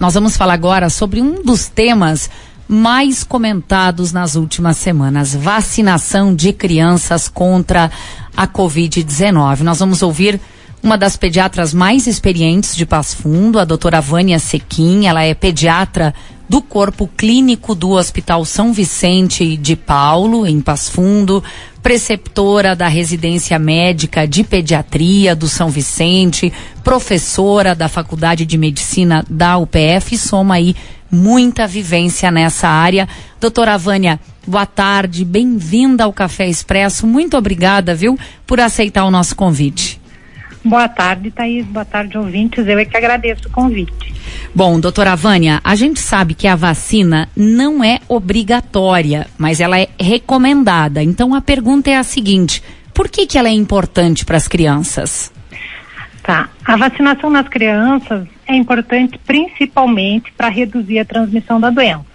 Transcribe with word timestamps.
Nós 0.00 0.14
vamos 0.14 0.34
falar 0.34 0.54
agora 0.54 0.88
sobre 0.88 1.20
um 1.20 1.42
dos 1.42 1.68
temas 1.68 2.30
mais 2.66 3.22
comentados 3.22 4.12
nas 4.12 4.34
últimas 4.34 4.78
semanas: 4.78 5.34
vacinação 5.34 6.34
de 6.34 6.54
crianças 6.54 7.28
contra 7.28 7.90
a 8.34 8.48
Covid-19. 8.48 9.60
Nós 9.60 9.78
vamos 9.78 10.02
ouvir 10.02 10.40
uma 10.82 10.96
das 10.96 11.18
pediatras 11.18 11.74
mais 11.74 12.06
experientes 12.06 12.74
de 12.74 12.86
Passo 12.86 13.18
Fundo, 13.18 13.58
a 13.58 13.64
doutora 13.66 14.00
Vânia 14.00 14.38
Sequim. 14.38 15.04
Ela 15.04 15.22
é 15.22 15.34
pediatra 15.34 16.14
do 16.50 16.60
corpo 16.60 17.06
clínico 17.06 17.76
do 17.76 17.90
Hospital 17.90 18.44
São 18.44 18.72
Vicente 18.72 19.56
de 19.56 19.76
Paulo, 19.76 20.44
em 20.44 20.60
Passo 20.60 20.90
Fundo, 20.90 21.44
preceptora 21.80 22.74
da 22.74 22.88
residência 22.88 23.56
médica 23.56 24.26
de 24.26 24.42
pediatria 24.42 25.36
do 25.36 25.46
São 25.46 25.70
Vicente, 25.70 26.52
professora 26.82 27.72
da 27.72 27.88
Faculdade 27.88 28.44
de 28.44 28.58
Medicina 28.58 29.24
da 29.30 29.56
UPF, 29.58 30.18
soma 30.18 30.56
aí 30.56 30.74
muita 31.08 31.68
vivência 31.68 32.32
nessa 32.32 32.66
área. 32.66 33.08
Doutora 33.40 33.78
Vânia, 33.78 34.18
boa 34.44 34.66
tarde, 34.66 35.24
bem-vinda 35.24 36.02
ao 36.02 36.12
Café 36.12 36.48
Expresso. 36.48 37.06
Muito 37.06 37.36
obrigada, 37.36 37.94
viu, 37.94 38.18
por 38.44 38.58
aceitar 38.58 39.04
o 39.04 39.10
nosso 39.10 39.36
convite. 39.36 39.99
Boa 40.64 40.88
tarde, 40.88 41.30
Thaís. 41.30 41.64
Boa 41.66 41.84
tarde, 41.84 42.18
ouvintes. 42.18 42.66
Eu 42.66 42.78
é 42.78 42.84
que 42.84 42.96
agradeço 42.96 43.48
o 43.48 43.50
convite. 43.50 44.14
Bom, 44.54 44.78
doutora 44.78 45.16
Vânia, 45.16 45.60
a 45.64 45.74
gente 45.74 46.00
sabe 46.00 46.34
que 46.34 46.46
a 46.46 46.56
vacina 46.56 47.28
não 47.34 47.82
é 47.82 48.00
obrigatória, 48.08 49.26
mas 49.38 49.60
ela 49.60 49.78
é 49.78 49.88
recomendada. 49.98 51.02
Então 51.02 51.34
a 51.34 51.40
pergunta 51.40 51.90
é 51.90 51.96
a 51.96 52.02
seguinte: 52.02 52.62
por 52.92 53.08
que, 53.08 53.26
que 53.26 53.38
ela 53.38 53.48
é 53.48 53.52
importante 53.52 54.24
para 54.24 54.36
as 54.36 54.46
crianças? 54.46 55.32
Tá. 56.22 56.50
A 56.64 56.76
vacinação 56.76 57.30
nas 57.30 57.48
crianças 57.48 58.26
é 58.46 58.54
importante 58.54 59.18
principalmente 59.26 60.30
para 60.32 60.48
reduzir 60.48 60.98
a 60.98 61.04
transmissão 61.04 61.58
da 61.58 61.70
doença. 61.70 62.09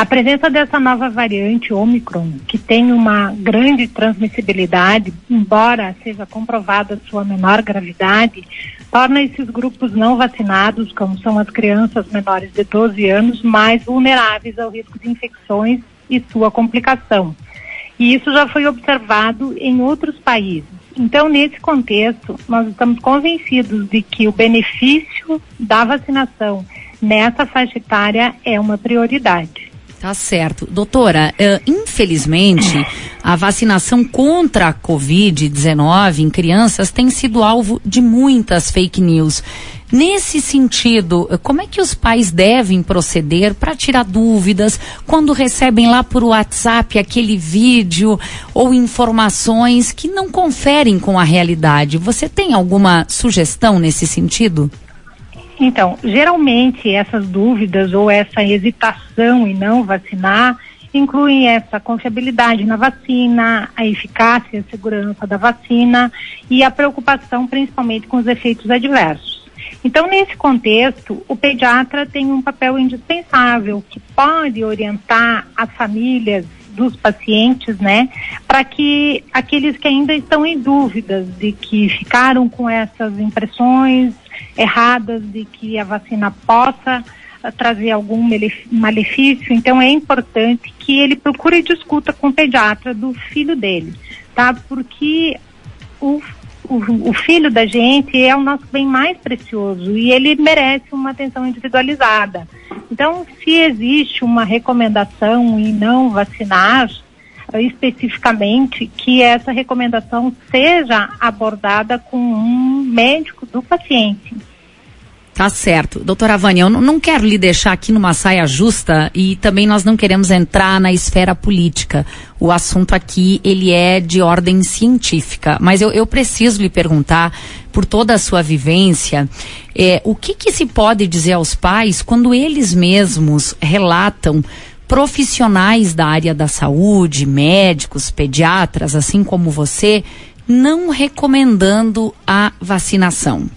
A 0.00 0.06
presença 0.06 0.48
dessa 0.48 0.80
nova 0.80 1.10
variante 1.10 1.74
Omicron, 1.74 2.32
que 2.48 2.56
tem 2.56 2.90
uma 2.90 3.34
grande 3.36 3.86
transmissibilidade, 3.86 5.12
embora 5.28 5.94
seja 6.02 6.24
comprovada 6.24 6.98
sua 7.06 7.22
menor 7.22 7.60
gravidade, 7.60 8.42
torna 8.90 9.22
esses 9.22 9.50
grupos 9.50 9.92
não 9.92 10.16
vacinados, 10.16 10.90
como 10.94 11.18
são 11.18 11.38
as 11.38 11.50
crianças 11.50 12.06
menores 12.10 12.50
de 12.50 12.64
12 12.64 13.10
anos, 13.10 13.42
mais 13.42 13.84
vulneráveis 13.84 14.58
ao 14.58 14.70
risco 14.70 14.98
de 14.98 15.10
infecções 15.10 15.80
e 16.08 16.18
sua 16.32 16.50
complicação. 16.50 17.36
E 17.98 18.14
isso 18.14 18.32
já 18.32 18.48
foi 18.48 18.64
observado 18.64 19.54
em 19.58 19.82
outros 19.82 20.18
países. 20.18 20.64
Então, 20.96 21.28
nesse 21.28 21.60
contexto, 21.60 22.40
nós 22.48 22.66
estamos 22.66 22.98
convencidos 23.00 23.86
de 23.90 24.00
que 24.00 24.26
o 24.26 24.32
benefício 24.32 25.42
da 25.58 25.84
vacinação 25.84 26.64
nessa 27.02 27.44
faixa 27.44 27.76
etária 27.76 28.34
é 28.42 28.58
uma 28.58 28.78
prioridade. 28.78 29.69
Tá 30.00 30.14
certo. 30.14 30.66
Doutora, 30.66 31.34
uh, 31.38 31.70
infelizmente, 31.70 32.86
a 33.22 33.36
vacinação 33.36 34.02
contra 34.02 34.68
a 34.68 34.72
Covid-19 34.72 36.20
em 36.20 36.30
crianças 36.30 36.90
tem 36.90 37.10
sido 37.10 37.42
alvo 37.42 37.78
de 37.84 38.00
muitas 38.00 38.70
fake 38.70 38.98
news. 38.98 39.42
Nesse 39.92 40.40
sentido, 40.40 41.28
como 41.42 41.60
é 41.60 41.66
que 41.66 41.82
os 41.82 41.92
pais 41.92 42.30
devem 42.30 42.82
proceder 42.82 43.54
para 43.54 43.76
tirar 43.76 44.04
dúvidas 44.04 44.80
quando 45.06 45.34
recebem 45.34 45.90
lá 45.90 46.02
por 46.02 46.24
WhatsApp 46.24 46.98
aquele 46.98 47.36
vídeo 47.36 48.18
ou 48.54 48.72
informações 48.72 49.92
que 49.92 50.08
não 50.08 50.30
conferem 50.30 50.98
com 50.98 51.18
a 51.18 51.24
realidade? 51.24 51.98
Você 51.98 52.26
tem 52.26 52.54
alguma 52.54 53.04
sugestão 53.06 53.78
nesse 53.78 54.06
sentido? 54.06 54.70
Então, 55.60 55.98
geralmente 56.02 56.90
essas 56.90 57.28
dúvidas 57.28 57.92
ou 57.92 58.10
essa 58.10 58.42
hesitação 58.42 59.46
em 59.46 59.54
não 59.54 59.84
vacinar 59.84 60.56
incluem 60.92 61.48
essa 61.48 61.78
confiabilidade 61.78 62.64
na 62.64 62.76
vacina, 62.76 63.68
a 63.76 63.86
eficácia 63.86 64.56
e 64.56 64.58
a 64.58 64.64
segurança 64.70 65.26
da 65.26 65.36
vacina 65.36 66.10
e 66.48 66.64
a 66.64 66.70
preocupação 66.70 67.46
principalmente 67.46 68.06
com 68.06 68.16
os 68.16 68.26
efeitos 68.26 68.70
adversos. 68.70 69.48
Então, 69.84 70.08
nesse 70.08 70.34
contexto, 70.36 71.22
o 71.28 71.36
pediatra 71.36 72.06
tem 72.06 72.32
um 72.32 72.42
papel 72.42 72.78
indispensável 72.78 73.84
que 73.88 74.00
pode 74.00 74.64
orientar 74.64 75.46
as 75.54 75.70
famílias 75.72 76.44
dos 76.70 76.96
pacientes, 76.96 77.78
né, 77.78 78.08
para 78.46 78.64
que 78.64 79.24
aqueles 79.32 79.76
que 79.76 79.88
ainda 79.88 80.14
estão 80.14 80.44
em 80.44 80.58
dúvidas 80.58 81.26
de 81.38 81.52
que 81.52 81.88
ficaram 81.88 82.48
com 82.48 82.68
essas 82.68 83.18
impressões 83.18 84.14
erradas 84.56 85.22
de 85.22 85.44
que 85.44 85.78
a 85.78 85.84
vacina 85.84 86.30
possa 86.30 87.04
uh, 87.44 87.52
trazer 87.52 87.90
algum 87.90 88.28
malefício, 88.70 89.52
então 89.52 89.80
é 89.80 89.90
importante 89.90 90.72
que 90.78 90.98
ele 90.98 91.16
procure 91.16 91.58
e 91.58 91.62
discuta 91.62 92.12
com 92.12 92.28
o 92.28 92.32
pediatra 92.32 92.94
do 92.94 93.12
filho 93.12 93.56
dele, 93.56 93.94
tá? 94.34 94.54
Porque 94.68 95.38
o, 96.00 96.22
o, 96.64 97.10
o 97.10 97.12
filho 97.12 97.50
da 97.50 97.66
gente 97.66 98.20
é 98.22 98.34
o 98.34 98.40
nosso 98.40 98.64
bem 98.72 98.86
mais 98.86 99.16
precioso 99.18 99.96
e 99.96 100.10
ele 100.12 100.34
merece 100.36 100.86
uma 100.92 101.10
atenção 101.10 101.46
individualizada. 101.46 102.46
Então, 102.90 103.26
se 103.42 103.50
existe 103.50 104.24
uma 104.24 104.44
recomendação 104.44 105.58
em 105.58 105.72
não 105.72 106.10
vacinar, 106.10 106.90
especificamente 107.54 108.86
que 108.86 109.22
essa 109.22 109.50
recomendação 109.50 110.32
seja 110.50 111.10
abordada 111.18 111.98
com 111.98 112.16
um 112.16 112.84
médico 112.84 113.46
do 113.46 113.62
paciente. 113.62 114.36
Tá 115.40 115.48
certo. 115.48 116.00
Doutora 116.00 116.36
Vânia, 116.36 116.64
eu 116.64 116.68
não 116.68 117.00
quero 117.00 117.24
lhe 117.24 117.38
deixar 117.38 117.72
aqui 117.72 117.92
numa 117.92 118.12
saia 118.12 118.46
justa 118.46 119.10
e 119.14 119.36
também 119.36 119.66
nós 119.66 119.84
não 119.84 119.96
queremos 119.96 120.30
entrar 120.30 120.78
na 120.78 120.92
esfera 120.92 121.34
política. 121.34 122.04
O 122.38 122.52
assunto 122.52 122.94
aqui, 122.94 123.40
ele 123.42 123.70
é 123.70 124.00
de 124.00 124.20
ordem 124.20 124.62
científica. 124.62 125.56
Mas 125.58 125.80
eu, 125.80 125.90
eu 125.92 126.06
preciso 126.06 126.60
lhe 126.60 126.68
perguntar, 126.68 127.32
por 127.72 127.86
toda 127.86 128.12
a 128.12 128.18
sua 128.18 128.42
vivência, 128.42 129.26
é, 129.74 130.02
o 130.04 130.14
que, 130.14 130.34
que 130.34 130.52
se 130.52 130.66
pode 130.66 131.06
dizer 131.06 131.32
aos 131.32 131.54
pais 131.54 132.02
quando 132.02 132.34
eles 132.34 132.74
mesmos 132.74 133.54
relatam 133.62 134.44
profissionais 134.86 135.94
da 135.94 136.04
área 136.04 136.34
da 136.34 136.48
saúde, 136.48 137.24
médicos, 137.24 138.10
pediatras, 138.10 138.94
assim 138.94 139.24
como 139.24 139.50
você, 139.50 140.04
não 140.46 140.90
recomendando 140.90 142.14
a 142.26 142.52
vacinação? 142.60 143.48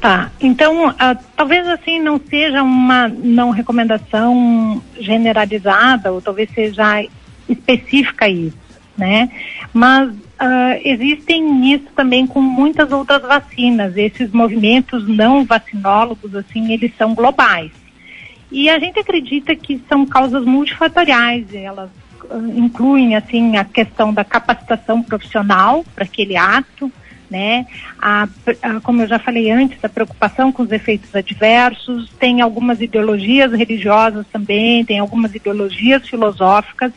Tá, 0.00 0.30
então 0.40 0.90
uh, 0.90 0.94
talvez 1.36 1.66
assim 1.66 2.00
não 2.00 2.20
seja 2.20 2.62
uma 2.62 3.08
não 3.08 3.50
recomendação 3.50 4.80
generalizada 4.96 6.12
ou 6.12 6.20
talvez 6.20 6.48
seja 6.50 7.04
específica 7.48 8.28
isso, 8.28 8.56
né? 8.96 9.28
Mas 9.72 10.08
uh, 10.10 10.80
existem 10.84 11.74
isso 11.74 11.86
também 11.96 12.28
com 12.28 12.40
muitas 12.40 12.92
outras 12.92 13.22
vacinas. 13.22 13.96
Esses 13.96 14.30
movimentos 14.30 15.08
não 15.08 15.44
vacinólogos 15.44 16.32
assim 16.36 16.72
eles 16.72 16.92
são 16.96 17.12
globais. 17.12 17.72
E 18.52 18.70
a 18.70 18.78
gente 18.78 19.00
acredita 19.00 19.56
que 19.56 19.82
são 19.88 20.06
causas 20.06 20.44
multifatoriais, 20.44 21.52
elas 21.52 21.90
uh, 22.30 22.56
incluem 22.56 23.16
assim 23.16 23.56
a 23.56 23.64
questão 23.64 24.14
da 24.14 24.24
capacitação 24.24 25.02
profissional 25.02 25.84
para 25.92 26.04
aquele 26.04 26.36
ato, 26.36 26.90
né? 27.30 27.66
A, 28.00 28.28
a, 28.62 28.80
como 28.80 29.02
eu 29.02 29.06
já 29.06 29.18
falei 29.18 29.50
antes, 29.50 29.78
a 29.82 29.88
preocupação 29.88 30.50
com 30.50 30.62
os 30.62 30.72
efeitos 30.72 31.14
adversos, 31.14 32.10
tem 32.18 32.40
algumas 32.40 32.80
ideologias 32.80 33.52
religiosas 33.52 34.26
também, 34.32 34.84
tem 34.84 34.98
algumas 34.98 35.34
ideologias 35.34 36.08
filosóficas, 36.08 36.92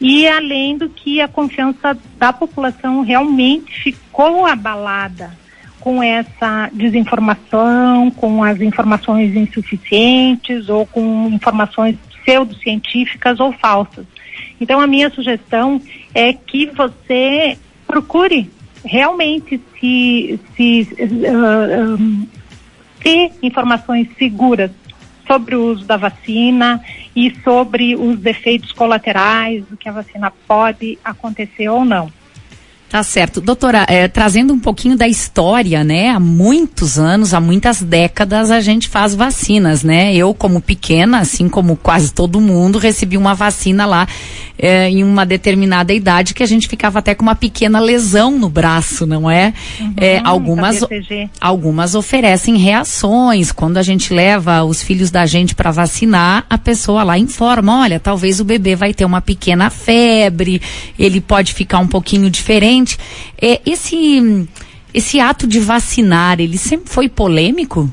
e 0.00 0.26
além 0.26 0.76
do 0.76 0.88
que 0.88 1.20
a 1.20 1.28
confiança 1.28 1.96
da 2.18 2.32
população 2.32 3.02
realmente 3.02 3.72
ficou 3.82 4.46
abalada 4.46 5.30
com 5.78 6.02
essa 6.02 6.70
desinformação, 6.72 8.10
com 8.10 8.42
as 8.42 8.60
informações 8.60 9.34
insuficientes 9.34 10.68
ou 10.68 10.86
com 10.86 11.28
informações 11.32 11.96
pseudocientíficas 12.24 13.40
ou 13.40 13.52
falsas. 13.52 14.06
Então, 14.60 14.80
a 14.80 14.86
minha 14.86 15.10
sugestão 15.10 15.82
é 16.14 16.32
que 16.32 16.66
você 16.66 17.58
procure 17.86 18.48
realmente 18.84 19.60
se, 19.78 20.40
se 20.56 20.88
uh, 20.98 21.94
um, 21.98 22.26
ter 23.00 23.32
informações 23.42 24.08
seguras 24.18 24.70
sobre 25.26 25.54
o 25.54 25.72
uso 25.72 25.84
da 25.84 25.96
vacina 25.96 26.82
e 27.14 27.34
sobre 27.42 27.94
os 27.96 28.24
efeitos 28.24 28.72
colaterais, 28.72 29.64
do 29.66 29.76
que 29.76 29.88
a 29.88 29.92
vacina 29.92 30.32
pode 30.46 30.98
acontecer 31.04 31.68
ou 31.68 31.84
não. 31.84 32.10
Tá 32.92 33.02
certo. 33.02 33.40
Doutora, 33.40 33.86
é, 33.88 34.06
trazendo 34.06 34.52
um 34.52 34.58
pouquinho 34.58 34.98
da 34.98 35.08
história, 35.08 35.82
né? 35.82 36.10
Há 36.10 36.20
muitos 36.20 36.98
anos, 36.98 37.32
há 37.32 37.40
muitas 37.40 37.80
décadas, 37.80 38.50
a 38.50 38.60
gente 38.60 38.86
faz 38.86 39.14
vacinas, 39.14 39.82
né? 39.82 40.14
Eu, 40.14 40.34
como 40.34 40.60
pequena, 40.60 41.20
assim 41.20 41.48
como 41.48 41.74
quase 41.74 42.12
todo 42.12 42.38
mundo, 42.38 42.78
recebi 42.78 43.16
uma 43.16 43.34
vacina 43.34 43.86
lá 43.86 44.06
é, 44.58 44.90
em 44.90 45.02
uma 45.02 45.24
determinada 45.24 45.94
idade 45.94 46.34
que 46.34 46.42
a 46.42 46.46
gente 46.46 46.68
ficava 46.68 46.98
até 46.98 47.14
com 47.14 47.22
uma 47.22 47.34
pequena 47.34 47.80
lesão 47.80 48.38
no 48.38 48.50
braço, 48.50 49.06
não 49.06 49.30
é? 49.30 49.54
Uhum, 49.80 49.94
é 49.96 50.20
algumas, 50.22 50.84
algumas 51.40 51.94
oferecem 51.94 52.58
reações. 52.58 53.52
Quando 53.52 53.78
a 53.78 53.82
gente 53.82 54.12
leva 54.12 54.64
os 54.64 54.82
filhos 54.82 55.10
da 55.10 55.24
gente 55.24 55.54
para 55.54 55.70
vacinar, 55.70 56.44
a 56.50 56.58
pessoa 56.58 57.02
lá 57.04 57.18
informa: 57.18 57.80
olha, 57.80 57.98
talvez 57.98 58.38
o 58.38 58.44
bebê 58.44 58.76
vai 58.76 58.92
ter 58.92 59.06
uma 59.06 59.22
pequena 59.22 59.70
febre, 59.70 60.60
ele 60.98 61.22
pode 61.22 61.54
ficar 61.54 61.78
um 61.78 61.88
pouquinho 61.88 62.28
diferente 62.28 62.81
Gente, 62.82 62.98
é, 63.40 63.60
esse, 63.64 64.48
esse 64.92 65.20
ato 65.20 65.46
de 65.46 65.60
vacinar, 65.60 66.40
ele 66.40 66.58
sempre 66.58 66.90
foi 66.90 67.08
polêmico? 67.08 67.88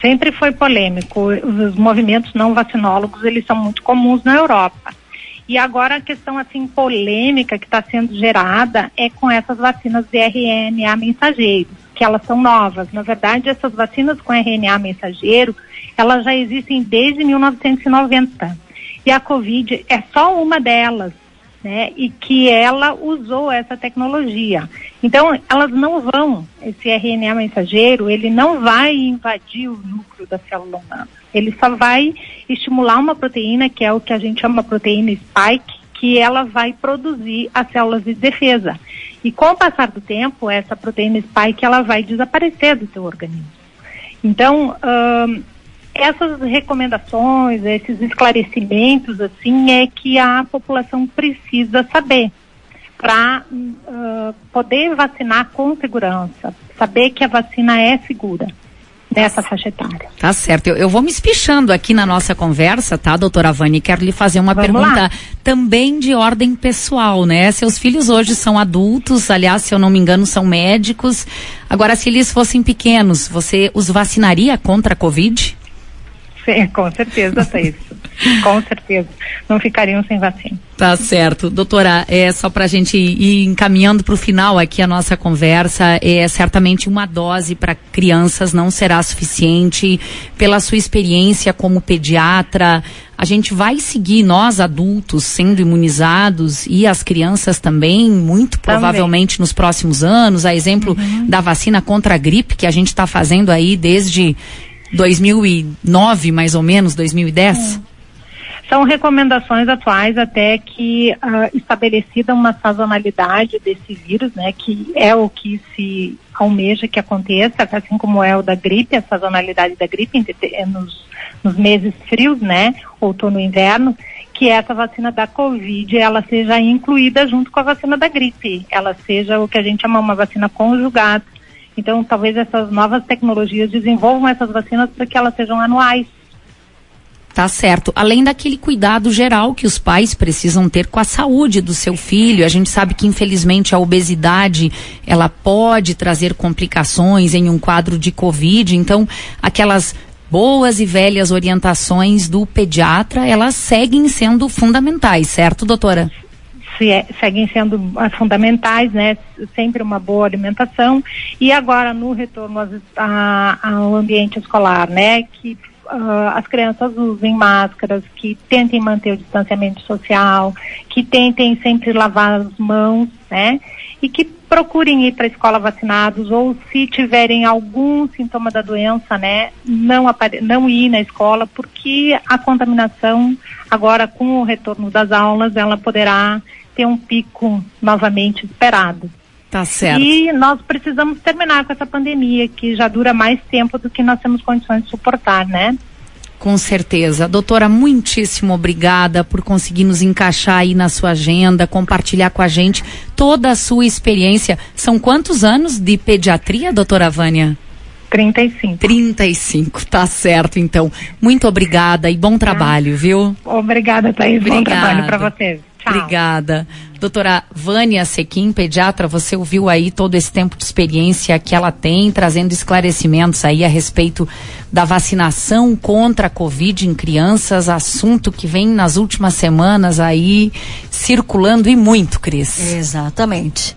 Sempre 0.00 0.32
foi 0.32 0.52
polêmico. 0.52 1.26
Os 1.26 1.74
movimentos 1.74 2.32
não 2.32 2.54
vacinólogos, 2.54 3.22
eles 3.24 3.44
são 3.44 3.56
muito 3.56 3.82
comuns 3.82 4.24
na 4.24 4.36
Europa. 4.36 4.94
E 5.46 5.56
agora 5.58 5.96
a 5.96 6.00
questão 6.00 6.38
assim 6.38 6.66
polêmica 6.66 7.58
que 7.58 7.64
está 7.64 7.82
sendo 7.82 8.14
gerada 8.14 8.90
é 8.96 9.08
com 9.10 9.30
essas 9.30 9.58
vacinas 9.58 10.06
de 10.10 10.18
RNA 10.18 10.96
mensageiro, 10.96 11.70
que 11.94 12.04
elas 12.04 12.22
são 12.24 12.40
novas. 12.40 12.90
Na 12.92 13.02
verdade, 13.02 13.48
essas 13.48 13.72
vacinas 13.72 14.20
com 14.20 14.32
RNA 14.32 14.78
mensageiro, 14.78 15.54
elas 15.96 16.24
já 16.24 16.34
existem 16.34 16.82
desde 16.82 17.24
1990. 17.24 18.56
E 19.04 19.10
a 19.10 19.18
Covid 19.18 19.84
é 19.88 20.02
só 20.12 20.40
uma 20.40 20.60
delas 20.60 21.12
né, 21.62 21.92
e 21.96 22.08
que 22.08 22.48
ela 22.48 22.94
usou 22.94 23.50
essa 23.50 23.76
tecnologia. 23.76 24.68
Então, 25.02 25.38
elas 25.48 25.70
não 25.70 26.00
vão, 26.00 26.46
esse 26.62 26.88
RNA 26.88 27.34
mensageiro, 27.34 28.08
ele 28.08 28.30
não 28.30 28.60
vai 28.60 28.94
invadir 28.94 29.68
o 29.68 29.76
núcleo 29.76 30.26
da 30.26 30.38
célula 30.38 30.78
humana. 30.78 31.08
Ele 31.34 31.54
só 31.58 31.74
vai 31.74 32.14
estimular 32.48 32.98
uma 32.98 33.14
proteína, 33.14 33.68
que 33.68 33.84
é 33.84 33.92
o 33.92 34.00
que 34.00 34.12
a 34.12 34.18
gente 34.18 34.40
chama 34.40 34.62
proteína 34.62 35.12
spike, 35.12 35.78
que 35.94 36.18
ela 36.18 36.44
vai 36.44 36.72
produzir 36.72 37.50
as 37.52 37.70
células 37.70 38.04
de 38.04 38.14
defesa. 38.14 38.78
E 39.22 39.32
com 39.32 39.46
o 39.46 39.56
passar 39.56 39.90
do 39.90 40.00
tempo, 40.00 40.48
essa 40.48 40.76
proteína 40.76 41.20
spike, 41.20 41.64
ela 41.64 41.82
vai 41.82 42.02
desaparecer 42.02 42.76
do 42.76 42.86
seu 42.92 43.02
organismo. 43.02 43.46
Então, 44.22 44.76
essas 45.98 46.40
recomendações, 46.40 47.64
esses 47.64 48.00
esclarecimentos, 48.00 49.20
assim, 49.20 49.70
é 49.70 49.86
que 49.86 50.18
a 50.18 50.44
população 50.50 51.06
precisa 51.06 51.86
saber 51.92 52.30
para 52.96 53.44
uh, 53.50 54.34
poder 54.52 54.94
vacinar 54.94 55.50
com 55.52 55.76
segurança, 55.76 56.54
saber 56.76 57.10
que 57.10 57.22
a 57.22 57.28
vacina 57.28 57.80
é 57.80 57.98
segura 57.98 58.48
dessa 59.10 59.42
faixa 59.42 59.68
etária. 59.68 60.08
Tá 60.18 60.32
certo. 60.32 60.68
Eu, 60.68 60.76
eu, 60.76 60.88
vou 60.88 61.02
me 61.02 61.10
espichando 61.10 61.72
aqui 61.72 61.94
na 61.94 62.04
nossa 62.04 62.34
conversa, 62.34 62.98
tá, 62.98 63.16
doutora 63.16 63.52
Vani? 63.52 63.80
Quero 63.80 64.04
lhe 64.04 64.12
fazer 64.12 64.38
uma 64.38 64.54
Vamos 64.54 64.70
pergunta 64.70 65.02
lá. 65.02 65.10
também 65.42 65.98
de 65.98 66.14
ordem 66.14 66.54
pessoal, 66.54 67.24
né? 67.24 67.50
Seus 67.50 67.78
filhos 67.78 68.08
hoje 68.08 68.34
são 68.34 68.58
adultos, 68.58 69.30
aliás, 69.30 69.62
se 69.62 69.74
eu 69.74 69.78
não 69.78 69.90
me 69.90 69.98
engano, 69.98 70.26
são 70.26 70.44
médicos. 70.44 71.26
Agora, 71.68 71.96
se 71.96 72.08
eles 72.08 72.32
fossem 72.32 72.62
pequenos, 72.62 73.26
você 73.26 73.70
os 73.74 73.88
vacinaria 73.88 74.58
contra 74.58 74.92
a 74.92 74.96
Covid? 74.96 75.57
Sim, 76.48 76.66
com 76.68 76.90
certeza, 76.90 77.44
Thaís. 77.44 77.74
com 78.42 78.62
certeza. 78.62 79.08
Não 79.46 79.60
ficariam 79.60 80.02
sem 80.04 80.18
vacina. 80.18 80.58
Tá 80.78 80.96
certo. 80.96 81.50
Doutora, 81.50 82.06
é 82.08 82.32
só 82.32 82.48
para 82.48 82.64
a 82.64 82.68
gente 82.68 82.96
ir 82.96 83.44
encaminhando 83.44 84.02
para 84.02 84.14
o 84.14 84.16
final 84.16 84.58
aqui 84.58 84.80
a 84.80 84.86
nossa 84.86 85.14
conversa, 85.16 85.98
é 86.00 86.26
certamente 86.26 86.88
uma 86.88 87.04
dose 87.04 87.54
para 87.54 87.74
crianças 87.74 88.54
não 88.54 88.70
será 88.70 89.02
suficiente. 89.02 90.00
Pela 90.38 90.58
sua 90.60 90.78
experiência 90.78 91.52
como 91.52 91.80
pediatra, 91.80 92.82
a 93.16 93.24
gente 93.24 93.52
vai 93.52 93.80
seguir 93.80 94.22
nós 94.22 94.60
adultos 94.60 95.24
sendo 95.24 95.60
imunizados 95.60 96.64
e 96.66 96.86
as 96.86 97.02
crianças 97.02 97.58
também, 97.58 98.08
muito 98.08 98.60
provavelmente 98.60 99.36
também. 99.36 99.42
nos 99.42 99.52
próximos 99.52 100.04
anos, 100.04 100.46
a 100.46 100.54
exemplo 100.54 100.96
uhum. 100.96 101.26
da 101.26 101.40
vacina 101.40 101.82
contra 101.82 102.14
a 102.14 102.18
gripe 102.18 102.56
que 102.56 102.66
a 102.66 102.70
gente 102.70 102.88
está 102.88 103.06
fazendo 103.06 103.50
aí 103.50 103.76
desde 103.76 104.36
2009, 104.92 106.32
mais 106.32 106.54
ou 106.54 106.62
menos, 106.62 106.94
2010? 106.94 107.76
É. 107.76 107.98
São 108.68 108.82
recomendações 108.82 109.66
atuais 109.66 110.18
até 110.18 110.58
que 110.58 111.12
uh, 111.12 111.56
estabelecida 111.56 112.34
uma 112.34 112.52
sazonalidade 112.52 113.58
desse 113.64 113.94
vírus, 113.94 114.34
né, 114.34 114.52
que 114.52 114.92
é 114.94 115.14
o 115.14 115.28
que 115.28 115.58
se 115.74 116.18
almeja 116.34 116.86
que 116.86 117.00
aconteça, 117.00 117.66
assim 117.72 117.96
como 117.96 118.22
é 118.22 118.36
o 118.36 118.42
da 118.42 118.54
gripe, 118.54 118.94
a 118.94 119.02
sazonalidade 119.02 119.74
da 119.74 119.86
gripe 119.86 120.24
nos, 120.66 121.02
nos 121.42 121.56
meses 121.56 121.94
frios, 122.08 122.40
né, 122.40 122.74
outono 123.00 123.40
e 123.40 123.44
inverno, 123.44 123.96
que 124.34 124.50
essa 124.50 124.74
vacina 124.74 125.10
da 125.10 125.26
Covid 125.26 125.96
ela 125.96 126.22
seja 126.28 126.60
incluída 126.60 127.26
junto 127.26 127.50
com 127.50 127.60
a 127.60 127.64
vacina 127.64 127.96
da 127.96 128.06
gripe, 128.06 128.66
ela 128.70 128.94
seja 129.06 129.40
o 129.40 129.48
que 129.48 129.56
a 129.56 129.62
gente 129.62 129.80
chama 129.80 129.98
uma 129.98 130.14
vacina 130.14 130.48
conjugada 130.48 131.24
então, 131.80 132.02
talvez 132.02 132.36
essas 132.36 132.70
novas 132.70 133.04
tecnologias 133.04 133.70
desenvolvam 133.70 134.28
essas 134.28 134.50
vacinas 134.50 134.90
para 134.90 135.06
que 135.06 135.16
elas 135.16 135.34
sejam 135.34 135.60
anuais. 135.60 136.06
Tá 137.38 137.46
certo. 137.46 137.92
Além 137.94 138.24
daquele 138.24 138.56
cuidado 138.56 139.12
geral 139.12 139.54
que 139.54 139.64
os 139.64 139.78
pais 139.78 140.12
precisam 140.12 140.68
ter 140.68 140.88
com 140.88 140.98
a 140.98 141.04
saúde 141.04 141.60
do 141.60 141.72
seu 141.72 141.96
filho, 141.96 142.44
a 142.44 142.48
gente 142.48 142.68
sabe 142.68 142.94
que 142.94 143.06
infelizmente 143.06 143.76
a 143.76 143.78
obesidade 143.78 144.72
ela 145.06 145.28
pode 145.28 145.94
trazer 145.94 146.34
complicações 146.34 147.34
em 147.34 147.48
um 147.48 147.56
quadro 147.56 147.96
de 147.96 148.10
covid. 148.10 148.74
Então, 148.74 149.06
aquelas 149.40 149.94
boas 150.28 150.80
e 150.80 150.84
velhas 150.84 151.30
orientações 151.30 152.28
do 152.28 152.44
pediatra, 152.44 153.24
elas 153.24 153.54
seguem 153.54 154.08
sendo 154.08 154.48
fundamentais, 154.48 155.28
certo, 155.28 155.64
doutora? 155.64 156.10
Se 156.78 156.90
é, 156.90 157.04
seguem 157.18 157.46
sendo 157.48 157.78
fundamentais, 158.16 158.92
né? 158.92 159.18
Sempre 159.54 159.82
uma 159.82 159.98
boa 159.98 160.24
alimentação 160.24 161.02
e 161.40 161.52
agora 161.52 161.92
no 161.92 162.12
retorno 162.12 162.60
a, 162.96 163.58
ao 163.62 163.96
ambiente 163.96 164.38
escolar, 164.38 164.88
né? 164.88 165.24
Que 165.24 165.58
uh, 165.86 166.28
as 166.34 166.46
crianças 166.46 166.96
usem 166.96 167.34
máscaras, 167.34 168.04
que 168.16 168.38
tentem 168.48 168.80
manter 168.80 169.12
o 169.12 169.16
distanciamento 169.16 169.80
social, 169.82 170.54
que 170.88 171.02
tentem 171.02 171.58
sempre 171.60 171.92
lavar 171.92 172.40
as 172.40 172.58
mãos, 172.58 173.08
né? 173.30 173.60
E 174.00 174.08
que 174.08 174.24
procurem 174.24 175.06
ir 175.06 175.12
para 175.12 175.24
a 175.24 175.28
escola 175.28 175.58
vacinados 175.58 176.30
ou 176.30 176.56
se 176.72 176.86
tiverem 176.86 177.44
algum 177.44 178.08
sintoma 178.08 178.50
da 178.50 178.62
doença, 178.62 179.18
né, 179.18 179.50
não, 179.64 180.06
não 180.40 180.70
ir 180.70 180.88
na 180.88 181.00
escola, 181.00 181.46
porque 181.46 182.18
a 182.26 182.38
contaminação 182.38 183.36
agora 183.70 184.08
com 184.08 184.40
o 184.40 184.44
retorno 184.44 184.90
das 184.90 185.12
aulas, 185.12 185.54
ela 185.54 185.76
poderá 185.76 186.40
ter 186.78 186.86
um 186.86 186.96
pico 186.96 187.62
novamente 187.82 188.46
esperado. 188.46 189.10
Tá 189.50 189.64
certo. 189.64 190.00
E 190.00 190.32
nós 190.32 190.60
precisamos 190.62 191.18
terminar 191.18 191.64
com 191.64 191.72
essa 191.72 191.84
pandemia, 191.84 192.46
que 192.46 192.76
já 192.76 192.86
dura 192.86 193.12
mais 193.12 193.40
tempo 193.50 193.76
do 193.78 193.90
que 193.90 194.00
nós 194.00 194.20
temos 194.20 194.42
condições 194.42 194.84
de 194.84 194.90
suportar, 194.90 195.44
né? 195.48 195.76
Com 196.38 196.56
certeza. 196.56 197.26
Doutora, 197.26 197.68
muitíssimo 197.68 198.54
obrigada 198.54 199.24
por 199.24 199.42
conseguir 199.42 199.82
nos 199.82 200.02
encaixar 200.02 200.58
aí 200.58 200.72
na 200.72 200.88
sua 200.88 201.10
agenda, 201.10 201.66
compartilhar 201.66 202.30
com 202.30 202.42
a 202.42 202.46
gente 202.46 202.84
toda 203.16 203.50
a 203.50 203.56
sua 203.56 203.84
experiência. 203.84 204.56
São 204.76 205.00
quantos 205.00 205.42
anos 205.42 205.80
de 205.80 205.96
pediatria, 205.98 206.72
doutora 206.72 207.10
Vânia? 207.10 207.58
35. 208.08 208.78
35, 208.78 209.86
tá 209.86 210.06
certo, 210.06 210.60
então. 210.60 210.92
Muito 211.20 211.48
obrigada 211.48 212.08
e 212.08 212.16
bom 212.16 212.38
trabalho, 212.38 212.96
viu? 212.96 213.36
Obrigada, 213.44 214.12
Thaís. 214.12 214.40
Obrigada. 214.40 214.60
Bom 214.60 214.64
trabalho 214.64 215.06
para 215.06 215.30
vocês. 215.30 215.67
Obrigada. 215.86 216.66
Doutora 217.00 217.44
Vânia 217.54 218.04
Sequim, 218.04 218.52
pediatra, 218.52 219.06
você 219.06 219.36
ouviu 219.36 219.68
aí 219.68 219.90
todo 219.90 220.16
esse 220.16 220.32
tempo 220.32 220.56
de 220.56 220.64
experiência 220.64 221.38
que 221.38 221.54
ela 221.54 221.70
tem, 221.70 222.10
trazendo 222.10 222.52
esclarecimentos 222.52 223.44
aí 223.44 223.64
a 223.64 223.68
respeito 223.68 224.28
da 224.72 224.84
vacinação 224.84 225.76
contra 225.76 226.26
a 226.26 226.30
Covid 226.30 226.88
em 226.88 226.94
crianças, 226.94 227.68
assunto 227.68 228.32
que 228.32 228.48
vem 228.48 228.66
nas 228.66 228.96
últimas 228.96 229.34
semanas 229.34 230.00
aí 230.00 230.52
circulando 230.90 231.68
e 231.68 231.76
muito, 231.76 232.18
Cris. 232.18 232.72
Exatamente. 232.72 233.76